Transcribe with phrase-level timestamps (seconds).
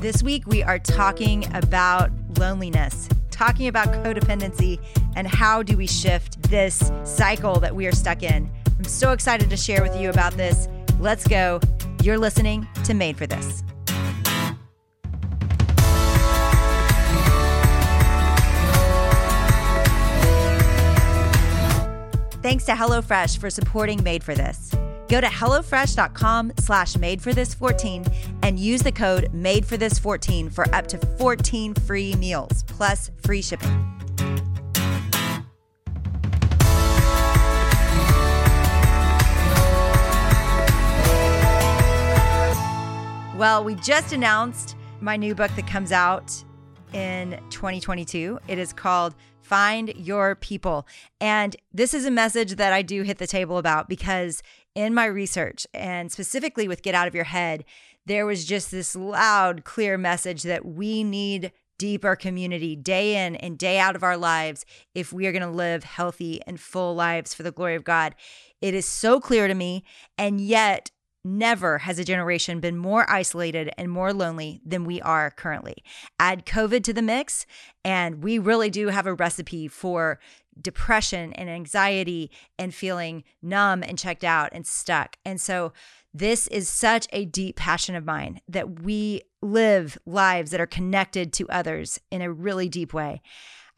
[0.00, 4.78] This week, we are talking about loneliness, talking about codependency,
[5.16, 8.48] and how do we shift this cycle that we are stuck in.
[8.78, 10.68] I'm so excited to share with you about this.
[11.00, 11.58] Let's go.
[12.04, 13.64] You're listening to Made for This.
[22.40, 24.77] Thanks to HelloFresh for supporting Made for This.
[25.08, 28.04] Go to HelloFresh.com slash made for this 14
[28.42, 33.10] and use the code made for this 14 for up to 14 free meals plus
[33.24, 33.84] free shipping.
[43.34, 46.42] Well, we just announced my new book that comes out
[46.92, 48.40] in 2022.
[48.48, 49.14] It is called
[49.48, 50.86] Find Your People.
[51.22, 54.42] And this is a message that I do hit the table about because
[54.74, 57.64] in my research and specifically with Get Out of Your Head,
[58.04, 63.56] there was just this loud, clear message that we need deeper community day in and
[63.56, 67.32] day out of our lives if we are going to live healthy and full lives
[67.32, 68.14] for the glory of God.
[68.60, 69.82] It is so clear to me.
[70.18, 70.90] And yet,
[71.28, 75.84] Never has a generation been more isolated and more lonely than we are currently.
[76.18, 77.44] Add COVID to the mix,
[77.84, 80.18] and we really do have a recipe for
[80.58, 85.16] depression and anxiety and feeling numb and checked out and stuck.
[85.22, 85.74] And so,
[86.14, 91.34] this is such a deep passion of mine that we live lives that are connected
[91.34, 93.20] to others in a really deep way.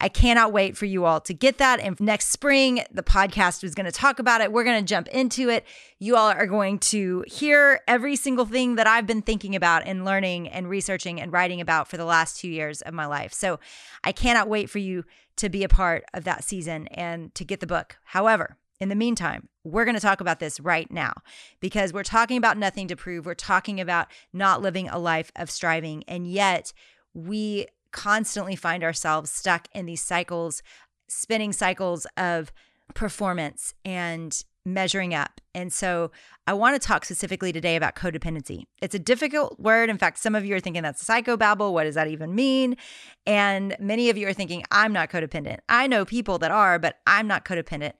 [0.01, 1.79] I cannot wait for you all to get that.
[1.79, 4.51] And next spring, the podcast is going to talk about it.
[4.51, 5.63] We're going to jump into it.
[5.99, 10.03] You all are going to hear every single thing that I've been thinking about and
[10.03, 13.31] learning and researching and writing about for the last two years of my life.
[13.31, 13.59] So
[14.03, 17.59] I cannot wait for you to be a part of that season and to get
[17.59, 17.97] the book.
[18.05, 21.13] However, in the meantime, we're going to talk about this right now
[21.59, 23.27] because we're talking about nothing to prove.
[23.27, 26.03] We're talking about not living a life of striving.
[26.07, 26.73] And yet,
[27.13, 30.63] we constantly find ourselves stuck in these cycles,
[31.07, 32.51] spinning cycles of
[32.93, 35.41] performance and measuring up.
[35.55, 36.11] And so
[36.45, 38.65] I want to talk specifically today about codependency.
[38.81, 39.89] It's a difficult word.
[39.89, 41.73] In fact, some of you are thinking that's psychobabble.
[41.73, 42.77] What does that even mean?
[43.25, 45.59] And many of you are thinking, I'm not codependent.
[45.67, 47.93] I know people that are, but I'm not codependent.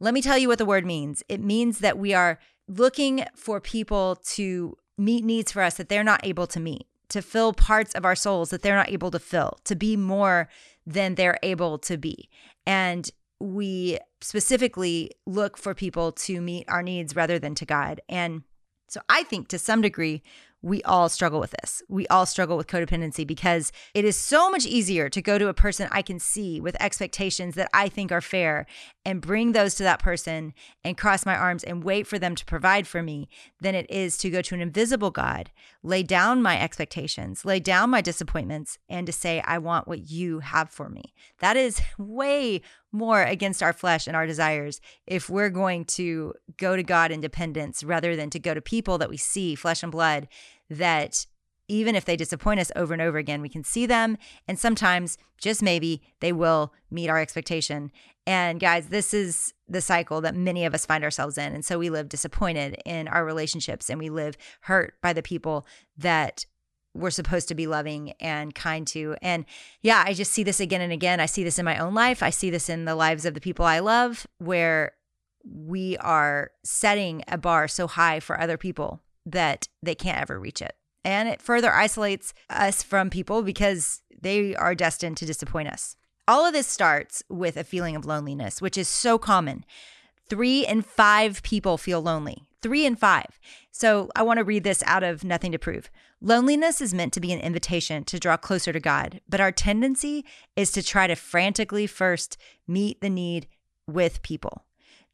[0.00, 3.60] Let me tell you what the word means it means that we are looking for
[3.60, 7.94] people to meet needs for us that they're not able to meet to fill parts
[7.94, 10.48] of our souls that they're not able to fill, to be more
[10.84, 12.28] than they're able to be.
[12.66, 13.08] And
[13.38, 18.00] we specifically look for people to meet our needs rather than to God.
[18.08, 18.42] And
[18.88, 20.24] so I think to some degree,
[20.60, 21.84] we all struggle with this.
[21.88, 25.54] We all struggle with codependency because it is so much easier to go to a
[25.54, 28.66] person I can see with expectations that I think are fair
[29.04, 32.44] and bring those to that person and cross my arms and wait for them to
[32.44, 33.28] provide for me
[33.60, 35.50] than it is to go to an invisible God,
[35.82, 40.40] lay down my expectations, lay down my disappointments, and to say, I want what you
[40.40, 41.12] have for me.
[41.40, 46.76] That is way more against our flesh and our desires if we're going to go
[46.76, 49.92] to God in dependence rather than to go to people that we see, flesh and
[49.92, 50.28] blood,
[50.70, 51.26] that
[51.68, 54.18] even if they disappoint us over and over again, we can see them.
[54.46, 57.90] And sometimes, just maybe, they will meet our expectation.
[58.26, 61.52] And guys, this is the cycle that many of us find ourselves in.
[61.52, 65.66] And so we live disappointed in our relationships and we live hurt by the people
[65.98, 66.46] that
[66.94, 69.16] we're supposed to be loving and kind to.
[69.20, 69.44] And
[69.82, 71.20] yeah, I just see this again and again.
[71.20, 72.22] I see this in my own life.
[72.22, 74.92] I see this in the lives of the people I love where
[75.44, 80.62] we are setting a bar so high for other people that they can't ever reach
[80.62, 80.74] it.
[81.04, 85.96] And it further isolates us from people because they are destined to disappoint us.
[86.26, 89.64] All of this starts with a feeling of loneliness, which is so common.
[90.26, 92.44] Three in five people feel lonely.
[92.62, 93.38] Three in five.
[93.70, 95.90] So I want to read this out of Nothing to Prove.
[96.22, 100.24] Loneliness is meant to be an invitation to draw closer to God, but our tendency
[100.56, 103.46] is to try to frantically first meet the need
[103.86, 104.64] with people,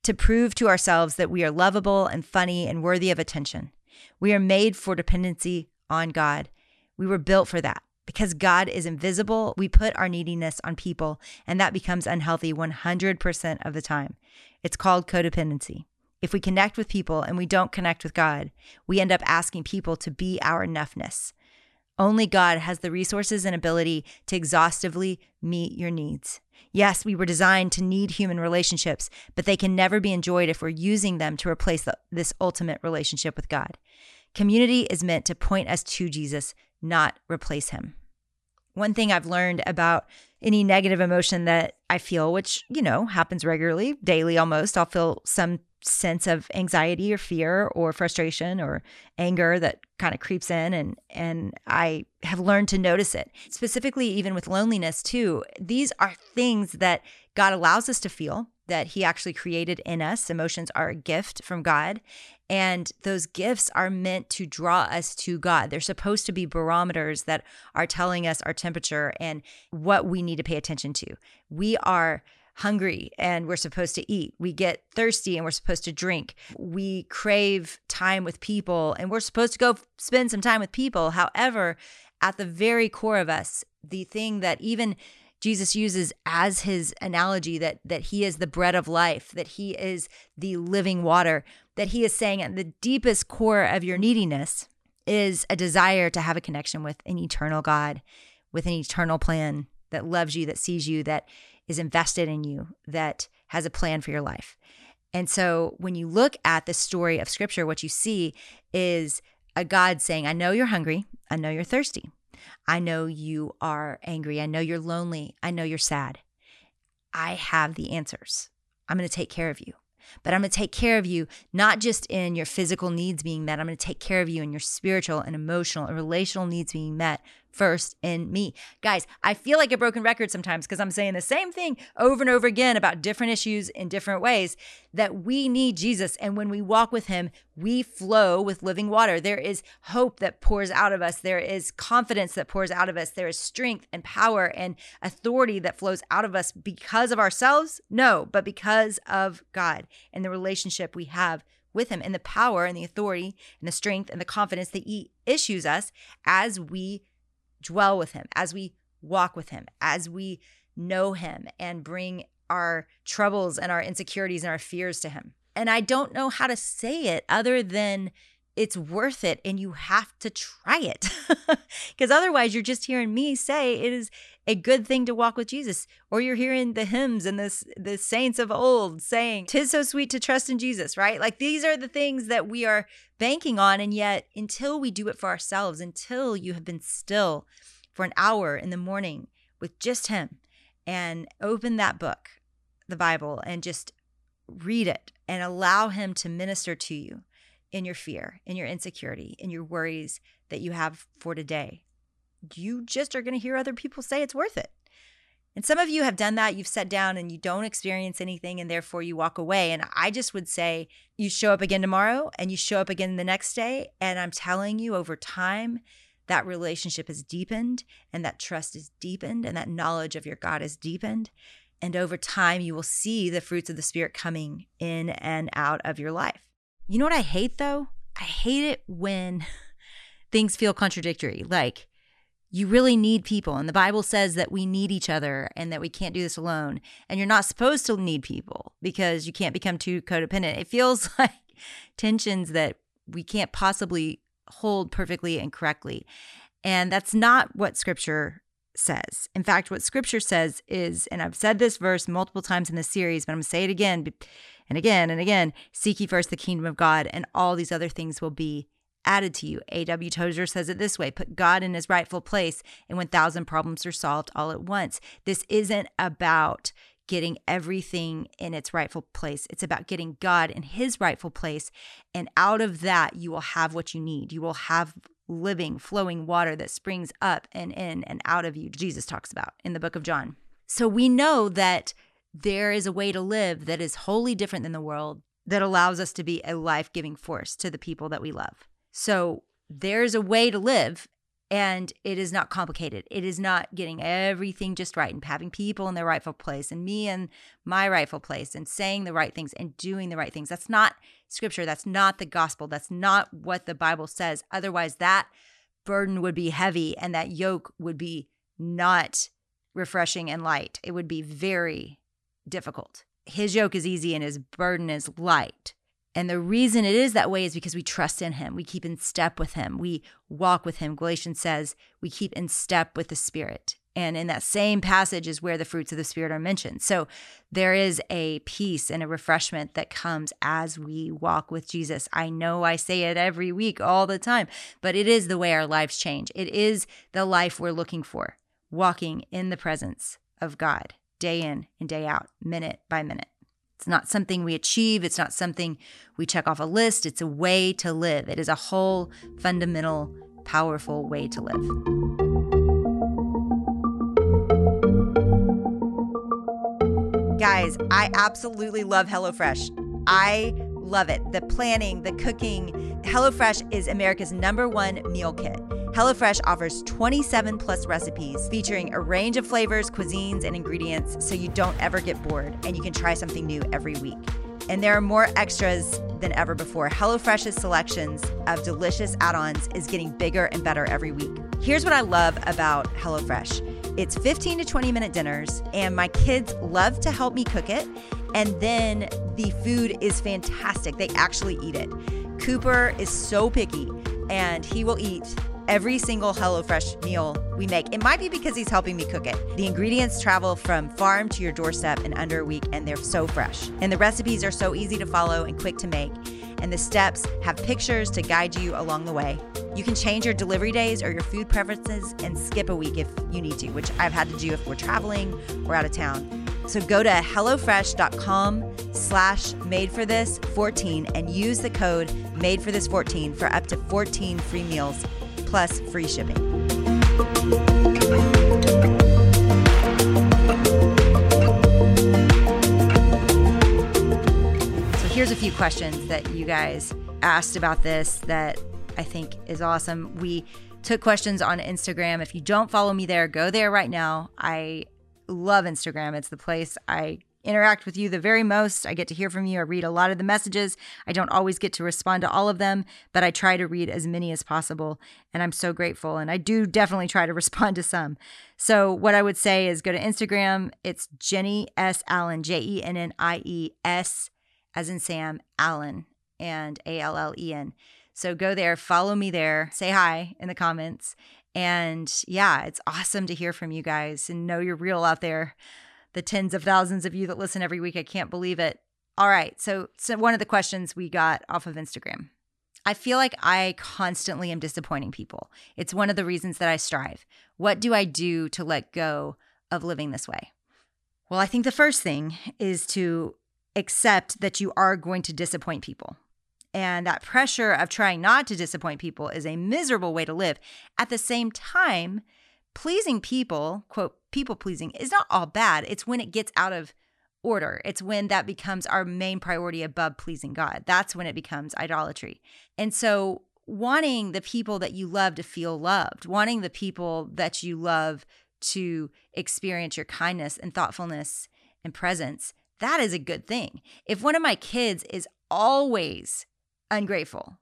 [0.05, 3.73] to prove to ourselves that we are lovable and funny and worthy of attention.
[4.21, 6.51] We are made for dependency on God.
[6.97, 7.83] We were built for that.
[8.11, 13.59] Because God is invisible, we put our neediness on people, and that becomes unhealthy 100%
[13.65, 14.17] of the time.
[14.65, 15.85] It's called codependency.
[16.21, 18.51] If we connect with people and we don't connect with God,
[18.89, 21.35] we end up asking people to be our enoughness.
[22.01, 26.41] Only God has the resources and ability to exhaustively meet your needs.
[26.73, 30.61] Yes, we were designed to need human relationships, but they can never be enjoyed if
[30.63, 33.79] we're using them to replace the, this ultimate relationship with God.
[34.35, 37.95] Community is meant to point us to Jesus, not replace him.
[38.81, 40.07] One thing I've learned about
[40.43, 45.21] any negative emotion that I feel, which, you know, happens regularly, daily almost, I'll feel
[45.25, 48.83] some sense of anxiety or fear or frustration or
[49.19, 53.31] anger that kind of creeps in and and I have learned to notice it.
[53.51, 55.45] Specifically even with loneliness too.
[55.59, 57.03] These are things that
[57.35, 60.31] God allows us to feel that he actually created in us.
[60.31, 62.01] Emotions are a gift from God
[62.51, 65.71] and those gifts are meant to draw us to God.
[65.71, 67.45] They're supposed to be barometers that
[67.77, 71.15] are telling us our temperature and what we need to pay attention to.
[71.49, 72.25] We are
[72.57, 74.35] hungry and we're supposed to eat.
[74.41, 76.35] We get thirsty and we're supposed to drink.
[76.59, 81.13] We crave time with people and we're supposed to go spend some time with people.
[81.13, 81.77] However,
[82.21, 84.97] at the very core of us, the thing that even
[85.41, 89.73] Jesus uses as his analogy that that he is the bread of life, that he
[89.73, 91.45] is the living water,
[91.77, 94.69] that he is saying at the deepest core of your neediness
[95.07, 98.03] is a desire to have a connection with an eternal God,
[98.53, 101.27] with an eternal plan that loves you, that sees you, that
[101.67, 104.57] is invested in you, that has a plan for your life.
[105.13, 108.35] And so when you look at the story of scripture, what you see
[108.73, 109.23] is
[109.57, 111.07] a God saying, I know you're hungry.
[111.31, 112.11] I know you're thirsty.
[112.67, 114.41] I know you are angry.
[114.41, 115.35] I know you're lonely.
[115.43, 116.21] I know you're sad.
[117.13, 118.51] I have the answers.
[118.89, 119.75] I'm going to take care of you.
[120.23, 123.45] But I'm going to take care of you not just in your physical needs being
[123.45, 126.47] met, I'm going to take care of you in your spiritual and emotional and relational
[126.47, 127.21] needs being met
[127.53, 128.55] first in me.
[128.81, 132.23] Guys, I feel like a broken record sometimes because I'm saying the same thing over
[132.23, 134.57] and over again about different issues in different ways
[134.93, 136.17] that we need Jesus.
[136.17, 139.21] And when we walk with him, we flow with living water.
[139.21, 142.97] There is hope that pours out of us, there is confidence that pours out of
[142.97, 147.19] us, there is strength and power and authority that flows out of us because of
[147.19, 147.81] ourselves.
[147.91, 152.65] No, but because of God and the relationship we have with him and the power
[152.65, 155.93] and the authority and the strength and the confidence that he issues us
[156.25, 157.03] as we
[157.63, 160.41] dwell with him, as we walk with him, as we
[160.77, 165.35] know him and bring our troubles and our insecurities and our fears to him.
[165.55, 168.11] And I don't know how to say it other than
[168.57, 171.09] it's worth it and you have to try it.
[171.97, 174.11] Because otherwise, you're just hearing me say it is
[174.47, 177.99] a good thing to walk with Jesus, or you're hearing the hymns and the, the
[177.99, 181.21] saints of old saying, Tis so sweet to trust in Jesus, right?
[181.21, 182.89] Like these are the things that we are
[183.19, 183.81] banking on.
[183.81, 187.47] And yet, until we do it for ourselves, until you have been still
[187.93, 189.29] for an hour in the morning
[189.61, 190.39] with just Him
[190.87, 192.31] and open that book,
[192.89, 193.93] the Bible, and just
[194.49, 197.23] read it and allow Him to minister to you
[197.73, 201.83] in your fear, in your insecurity, in your worries that you have for today,
[202.55, 204.71] you just are going to hear other people say it's worth it.
[205.57, 206.55] And some of you have done that.
[206.55, 209.73] You've sat down and you don't experience anything, and therefore you walk away.
[209.73, 213.17] And I just would say you show up again tomorrow and you show up again
[213.17, 213.89] the next day.
[214.01, 215.81] And I'm telling you, over time,
[216.29, 217.83] that relationship is deepened
[218.13, 221.31] and that trust is deepened and that knowledge of your God is deepened.
[221.83, 225.81] And over time, you will see the fruits of the Spirit coming in and out
[225.85, 226.41] of your life.
[226.91, 227.87] You know what I hate though?
[228.21, 229.47] I hate it when
[230.33, 231.45] things feel contradictory.
[231.49, 231.87] Like
[232.51, 233.55] you really need people.
[233.55, 236.37] And the Bible says that we need each other and that we can't do this
[236.37, 236.81] alone.
[237.09, 240.59] And you're not supposed to need people because you can't become too codependent.
[240.59, 241.31] It feels like
[241.97, 246.05] tensions that we can't possibly hold perfectly and correctly.
[246.65, 248.43] And that's not what scripture
[248.77, 249.29] says.
[249.35, 252.89] In fact, what scripture says is, and I've said this verse multiple times in this
[252.89, 254.07] series, but I'm going to say it again
[254.69, 257.89] and again and again seek ye first the kingdom of God, and all these other
[257.89, 258.69] things will be
[259.05, 259.61] added to you.
[259.71, 260.11] A.W.
[260.11, 263.93] Tozer says it this way put God in his rightful place, and 1,000 problems are
[263.93, 265.01] solved all at once.
[265.25, 266.73] This isn't about
[267.11, 269.45] getting everything in its rightful place.
[269.51, 271.73] It's about getting God in his rightful place.
[272.15, 274.33] And out of that, you will have what you need.
[274.33, 274.95] You will have
[275.31, 279.55] living, flowing water that springs up and in and out of you, Jesus talks about
[279.65, 280.37] in the book of John.
[280.67, 281.95] So we know that
[282.35, 285.99] there is a way to live that is wholly different than the world that allows
[285.99, 288.69] us to be a life giving force to the people that we love.
[288.93, 291.09] So there's a way to live
[291.51, 293.05] and it is not complicated.
[293.11, 296.85] It is not getting everything just right and having people in their rightful place and
[296.85, 297.29] me in
[297.65, 300.49] my rightful place and saying the right things and doing the right things.
[300.49, 300.95] That's not
[301.29, 301.67] scripture.
[301.67, 302.69] That's not the gospel.
[302.69, 304.45] That's not what the Bible says.
[304.53, 305.27] Otherwise, that
[305.85, 308.29] burden would be heavy and that yoke would be
[308.59, 309.31] not
[309.75, 310.79] refreshing and light.
[310.85, 311.99] It would be very
[312.49, 313.05] difficult.
[313.27, 315.75] His yoke is easy and his burden is light.
[316.15, 318.57] And the reason it is that way is because we trust in him.
[318.57, 319.79] We keep in step with him.
[319.79, 320.97] We walk with him.
[320.97, 323.77] Galatians says we keep in step with the Spirit.
[323.97, 326.81] And in that same passage is where the fruits of the Spirit are mentioned.
[326.83, 327.09] So
[327.51, 332.09] there is a peace and a refreshment that comes as we walk with Jesus.
[332.13, 334.47] I know I say it every week, all the time,
[334.81, 336.31] but it is the way our lives change.
[336.35, 338.37] It is the life we're looking for,
[338.71, 343.29] walking in the presence of God day in and day out, minute by minute.
[343.81, 345.79] It's not something we achieve, it's not something
[346.19, 347.07] we check off a list.
[347.07, 348.29] It's a way to live.
[348.29, 351.63] It is a whole fundamental, powerful way to live.
[357.39, 359.71] Guys, I absolutely love HelloFresh.
[360.07, 361.33] I love it.
[361.33, 363.01] The planning, the cooking.
[363.05, 365.59] HelloFresh is America's number one meal kit.
[365.93, 371.49] HelloFresh offers 27 plus recipes featuring a range of flavors, cuisines, and ingredients so you
[371.49, 374.17] don't ever get bored and you can try something new every week.
[374.69, 376.89] And there are more extras than ever before.
[376.89, 381.37] HelloFresh's selections of delicious add ons is getting bigger and better every week.
[381.61, 386.55] Here's what I love about HelloFresh it's 15 to 20 minute dinners, and my kids
[386.63, 387.89] love to help me cook it.
[388.37, 390.97] And then the food is fantastic.
[390.97, 391.91] They actually eat it.
[392.39, 393.91] Cooper is so picky,
[394.31, 395.35] and he will eat
[395.71, 397.95] every single HelloFresh meal we make.
[397.95, 399.37] It might be because he's helping me cook it.
[399.57, 403.29] The ingredients travel from farm to your doorstep in under a week and they're so
[403.29, 403.71] fresh.
[403.81, 406.11] And the recipes are so easy to follow and quick to make.
[406.61, 409.39] And the steps have pictures to guide you along the way.
[409.77, 413.09] You can change your delivery days or your food preferences and skip a week if
[413.31, 416.49] you need to, which I've had to do if we're traveling or out of town.
[416.67, 422.73] So go to HelloFresh.com slash made for this 14 and use the code made for
[422.73, 425.05] this 14 for up to 14 free meals
[425.51, 426.37] plus free shipping.
[434.97, 438.59] So here's a few questions that you guys asked about this that
[438.97, 440.15] I think is awesome.
[440.17, 440.45] We
[440.83, 442.23] took questions on Instagram.
[442.23, 444.31] If you don't follow me there, go there right now.
[444.39, 444.87] I
[445.27, 446.15] love Instagram.
[446.15, 448.87] It's the place I interact with you the very most.
[448.87, 449.59] I get to hear from you.
[449.59, 450.77] I read a lot of the messages.
[451.07, 453.89] I don't always get to respond to all of them, but I try to read
[453.89, 455.01] as many as possible.
[455.33, 456.19] And I'm so grateful.
[456.19, 458.17] And I do definitely try to respond to some.
[458.57, 460.71] So, what I would say is go to Instagram.
[460.85, 462.03] It's Jennie S.
[462.09, 464.31] Allen, J E N N I E S,
[464.75, 466.05] as in Sam, Allen,
[466.39, 467.73] and A L L E N.
[468.13, 471.17] So, go there, follow me there, say hi in the comments.
[471.55, 475.57] And yeah, it's awesome to hear from you guys and know you're real out there
[476.13, 477.97] the tens of thousands of you that listen every week.
[477.97, 478.81] I can't believe it.
[479.19, 479.61] All right.
[479.61, 482.29] So, so one of the questions we got off of Instagram.
[482.87, 485.51] I feel like I constantly am disappointing people.
[485.77, 487.27] It's one of the reasons that I strive.
[487.57, 489.37] What do I do to let go
[489.71, 490.53] of living this way?
[491.29, 493.35] Well, I think the first thing is to
[493.77, 496.17] accept that you are going to disappoint people.
[496.73, 500.59] And that pressure of trying not to disappoint people is a miserable way to live.
[500.99, 502.23] At the same time,
[502.75, 505.85] pleasing people, quote, people pleasing, is not all bad.
[505.89, 506.93] It's when it gets out of
[507.43, 507.81] order.
[507.85, 510.85] It's when that becomes our main priority above pleasing God.
[510.87, 512.41] That's when it becomes idolatry.
[512.77, 517.63] And so, wanting the people that you love to feel loved, wanting the people that
[517.63, 518.27] you love
[518.61, 521.49] to experience your kindness and thoughtfulness
[521.85, 523.81] and presence, that is a good thing.
[524.07, 526.47] If one of my kids is always
[526.91, 527.59] ungrateful,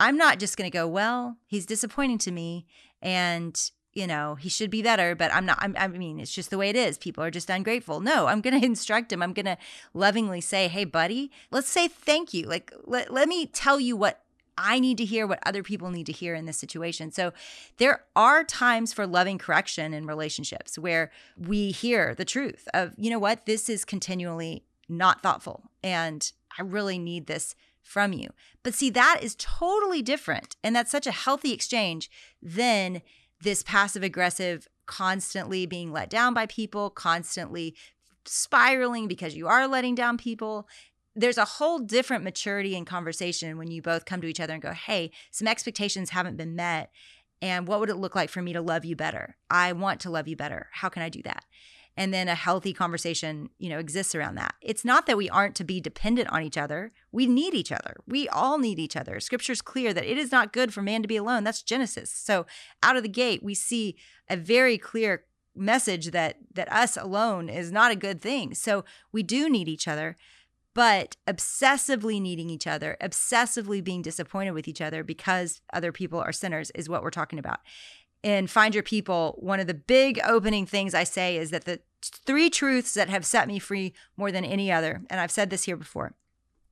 [0.00, 2.66] I'm not just going to go, well, he's disappointing to me
[3.00, 5.58] and you know, he should be better, but I'm not.
[5.60, 6.96] I'm, i mean, it's just the way it is.
[6.98, 8.00] People are just ungrateful.
[8.00, 9.22] No, I'm to instruct him.
[9.22, 9.58] I'm to
[9.92, 12.46] lovingly say, hey, buddy, let's say thank you.
[12.46, 14.22] Like, let, let me tell you what
[14.56, 17.10] I need to hear, what other people need to hear in this situation.
[17.10, 17.32] So
[17.78, 23.10] there are times for loving correction in relationships where we hear the truth of, you
[23.10, 25.70] know what, this is continually not thoughtful.
[25.82, 28.30] And I really need this from you.
[28.62, 30.56] But see, that is totally different.
[30.62, 33.02] And that's such a healthy exchange than
[33.42, 37.74] this passive aggressive, constantly being let down by people, constantly
[38.24, 40.68] spiraling because you are letting down people.
[41.14, 44.62] There's a whole different maturity in conversation when you both come to each other and
[44.62, 46.90] go, hey, some expectations haven't been met.
[47.40, 49.36] And what would it look like for me to love you better?
[49.50, 50.68] I want to love you better.
[50.72, 51.44] How can I do that?
[51.96, 54.54] And then a healthy conversation you know exists around that.
[54.60, 56.90] It's not that we aren't to be dependent on each other.
[57.10, 57.96] We need each other.
[58.06, 59.20] We all need each other.
[59.20, 61.44] Scripture's clear that it is not good for man to be alone.
[61.44, 62.10] That's genesis.
[62.10, 62.46] So
[62.82, 63.96] out of the gate we see
[64.28, 68.54] a very clear message that that us alone is not a good thing.
[68.54, 70.16] So we do need each other
[70.74, 76.32] but obsessively needing each other, obsessively being disappointed with each other because other people are
[76.32, 77.60] sinners is what we're talking about
[78.22, 81.80] in Find Your People, one of the big opening things I say is that the
[82.02, 85.64] three truths that have set me free more than any other, and I've said this
[85.64, 86.14] here before,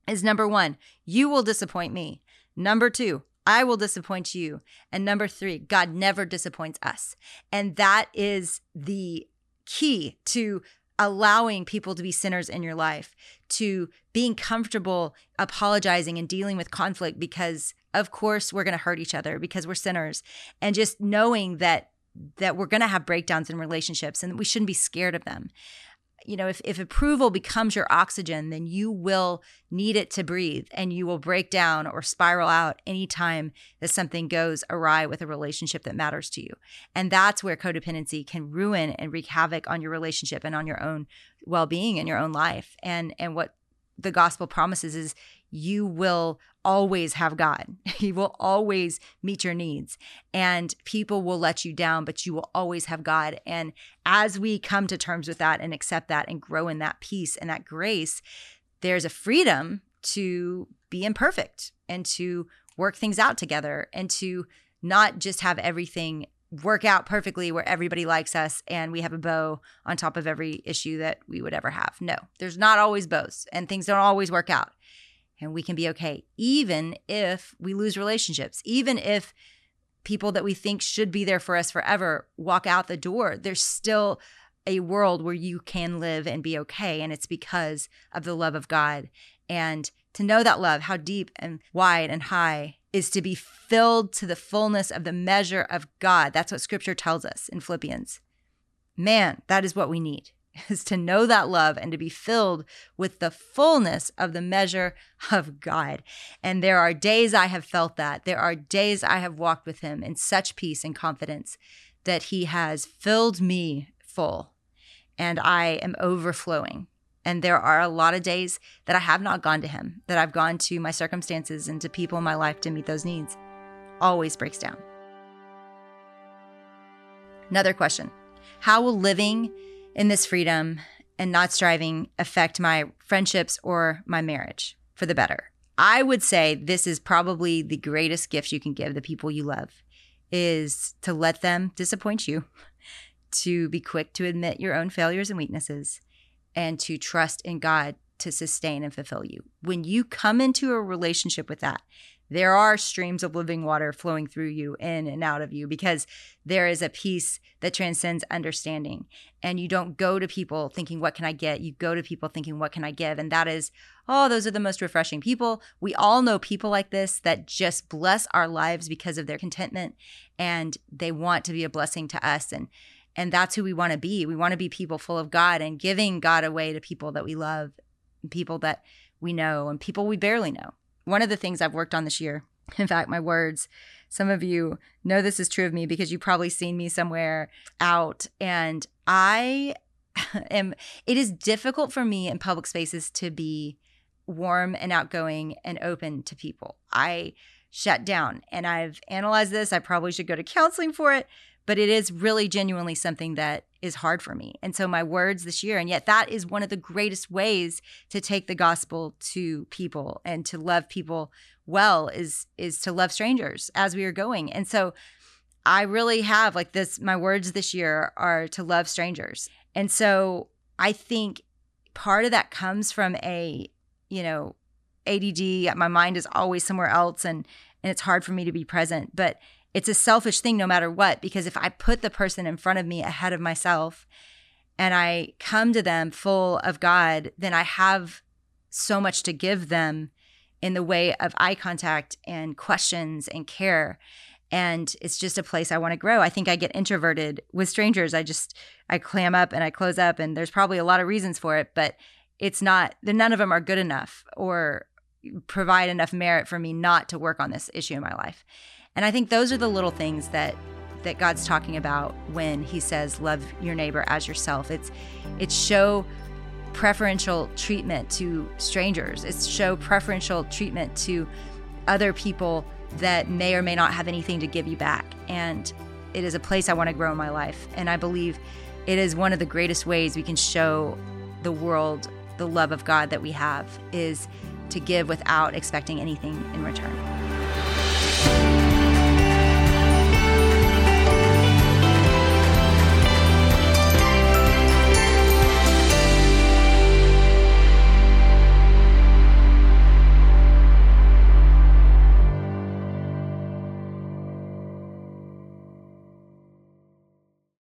[0.07, 2.21] is number one, you will disappoint me.
[2.55, 4.61] Number two, I will disappoint you.
[4.91, 7.15] And number three, God never disappoints us.
[7.51, 9.27] And that is the
[9.65, 10.61] key to
[11.01, 13.15] allowing people to be sinners in your life,
[13.49, 18.99] to being comfortable apologizing and dealing with conflict because of course we're going to hurt
[18.99, 20.21] each other because we're sinners
[20.61, 21.89] and just knowing that
[22.37, 25.49] that we're going to have breakdowns in relationships and we shouldn't be scared of them
[26.25, 30.67] you know, if, if approval becomes your oxygen, then you will need it to breathe
[30.71, 35.27] and you will break down or spiral out anytime that something goes awry with a
[35.27, 36.53] relationship that matters to you.
[36.93, 40.81] And that's where codependency can ruin and wreak havoc on your relationship and on your
[40.81, 41.07] own
[41.45, 42.75] well-being and your own life.
[42.83, 43.55] And and what
[43.97, 45.15] the gospel promises is
[45.51, 47.75] you will always have God.
[48.01, 49.99] He will always meet your needs.
[50.33, 53.39] And people will let you down, but you will always have God.
[53.45, 53.73] And
[54.07, 57.37] as we come to terms with that and accept that and grow in that peace
[57.37, 58.23] and that grace,
[58.81, 64.47] there's a freedom to be imperfect and to work things out together and to
[64.81, 66.25] not just have everything
[66.63, 70.27] work out perfectly where everybody likes us and we have a bow on top of
[70.27, 71.95] every issue that we would ever have.
[72.01, 74.71] No, there's not always bows and things don't always work out.
[75.41, 79.33] And we can be okay, even if we lose relationships, even if
[80.03, 83.37] people that we think should be there for us forever walk out the door.
[83.37, 84.19] There's still
[84.67, 87.01] a world where you can live and be okay.
[87.01, 89.09] And it's because of the love of God.
[89.49, 94.13] And to know that love, how deep and wide and high is to be filled
[94.13, 96.33] to the fullness of the measure of God.
[96.33, 98.19] That's what scripture tells us in Philippians.
[98.97, 100.31] Man, that is what we need
[100.69, 102.65] is to know that love and to be filled
[102.97, 104.95] with the fullness of the measure
[105.31, 106.03] of God.
[106.43, 108.25] And there are days I have felt that.
[108.25, 111.57] There are days I have walked with him in such peace and confidence
[112.03, 114.51] that he has filled me full
[115.17, 116.87] and I am overflowing.
[117.23, 120.17] And there are a lot of days that I have not gone to him, that
[120.17, 123.37] I've gone to my circumstances and to people in my life to meet those needs.
[123.99, 124.77] Always breaks down.
[127.51, 128.09] Another question
[128.61, 129.51] How will living
[129.95, 130.79] in this freedom
[131.17, 135.51] and not striving affect my friendships or my marriage for the better?
[135.77, 139.43] I would say this is probably the greatest gift you can give the people you
[139.43, 139.69] love
[140.31, 142.45] is to let them disappoint you,
[143.31, 146.01] to be quick to admit your own failures and weaknesses,
[146.55, 149.43] and to trust in God to sustain and fulfill you.
[149.61, 151.81] When you come into a relationship with that,
[152.31, 156.07] there are streams of living water flowing through you, in and out of you, because
[156.45, 159.05] there is a peace that transcends understanding.
[159.43, 161.59] And you don't go to people thinking, What can I get?
[161.59, 163.19] You go to people thinking, What can I give?
[163.19, 163.71] And that is,
[164.07, 165.61] oh, those are the most refreshing people.
[165.81, 169.95] We all know people like this that just bless our lives because of their contentment
[170.39, 172.53] and they want to be a blessing to us.
[172.53, 172.69] And
[173.13, 174.25] and that's who we want to be.
[174.25, 177.25] We want to be people full of God and giving God away to people that
[177.25, 177.71] we love,
[178.29, 178.85] people that
[179.19, 180.71] we know, and people we barely know.
[181.05, 182.43] One of the things I've worked on this year,
[182.77, 183.67] in fact, my words,
[184.09, 187.49] some of you know this is true of me because you've probably seen me somewhere
[187.79, 188.27] out.
[188.39, 189.75] And I
[190.51, 190.73] am,
[191.05, 193.77] it is difficult for me in public spaces to be
[194.27, 196.77] warm and outgoing and open to people.
[196.91, 197.33] I
[197.69, 199.71] shut down and I've analyzed this.
[199.71, 201.27] I probably should go to counseling for it
[201.65, 204.55] but it is really genuinely something that is hard for me.
[204.61, 207.81] And so my words this year, and yet that is one of the greatest ways
[208.09, 211.31] to take the gospel to people and to love people
[211.65, 214.51] well is is to love strangers as we are going.
[214.51, 214.93] And so
[215.65, 219.49] I really have like this my words this year are to love strangers.
[219.75, 220.47] And so
[220.79, 221.43] I think
[221.93, 223.69] part of that comes from a,
[224.09, 224.55] you know,
[225.07, 227.47] ADD, my mind is always somewhere else and
[227.83, 229.39] and it's hard for me to be present, but
[229.73, 232.79] it's a selfish thing no matter what because if i put the person in front
[232.79, 234.07] of me ahead of myself
[234.77, 238.21] and i come to them full of god then i have
[238.69, 240.09] so much to give them
[240.61, 243.99] in the way of eye contact and questions and care.
[244.51, 246.21] And it's just a place i want to grow.
[246.21, 248.13] I think i get introverted with strangers.
[248.13, 248.57] I just
[248.89, 251.57] i clam up and i close up and there's probably a lot of reasons for
[251.57, 251.95] it but
[252.39, 254.85] it's not none of them are good enough or
[255.47, 258.43] provide enough merit for me not to work on this issue in my life
[258.95, 260.55] and I think those are the little things that
[261.03, 264.69] that God's talking about when he says love your neighbor as yourself.
[264.69, 264.91] It's
[265.39, 266.05] it's show
[266.73, 269.23] preferential treatment to strangers.
[269.23, 271.27] It's show preferential treatment to
[271.87, 272.65] other people
[272.97, 275.05] that may or may not have anything to give you back.
[275.27, 275.71] And
[276.13, 277.67] it is a place I want to grow in my life.
[277.75, 278.37] And I believe
[278.85, 280.97] it is one of the greatest ways we can show
[281.43, 284.27] the world the love of God that we have is
[284.69, 288.50] to give without expecting anything in return.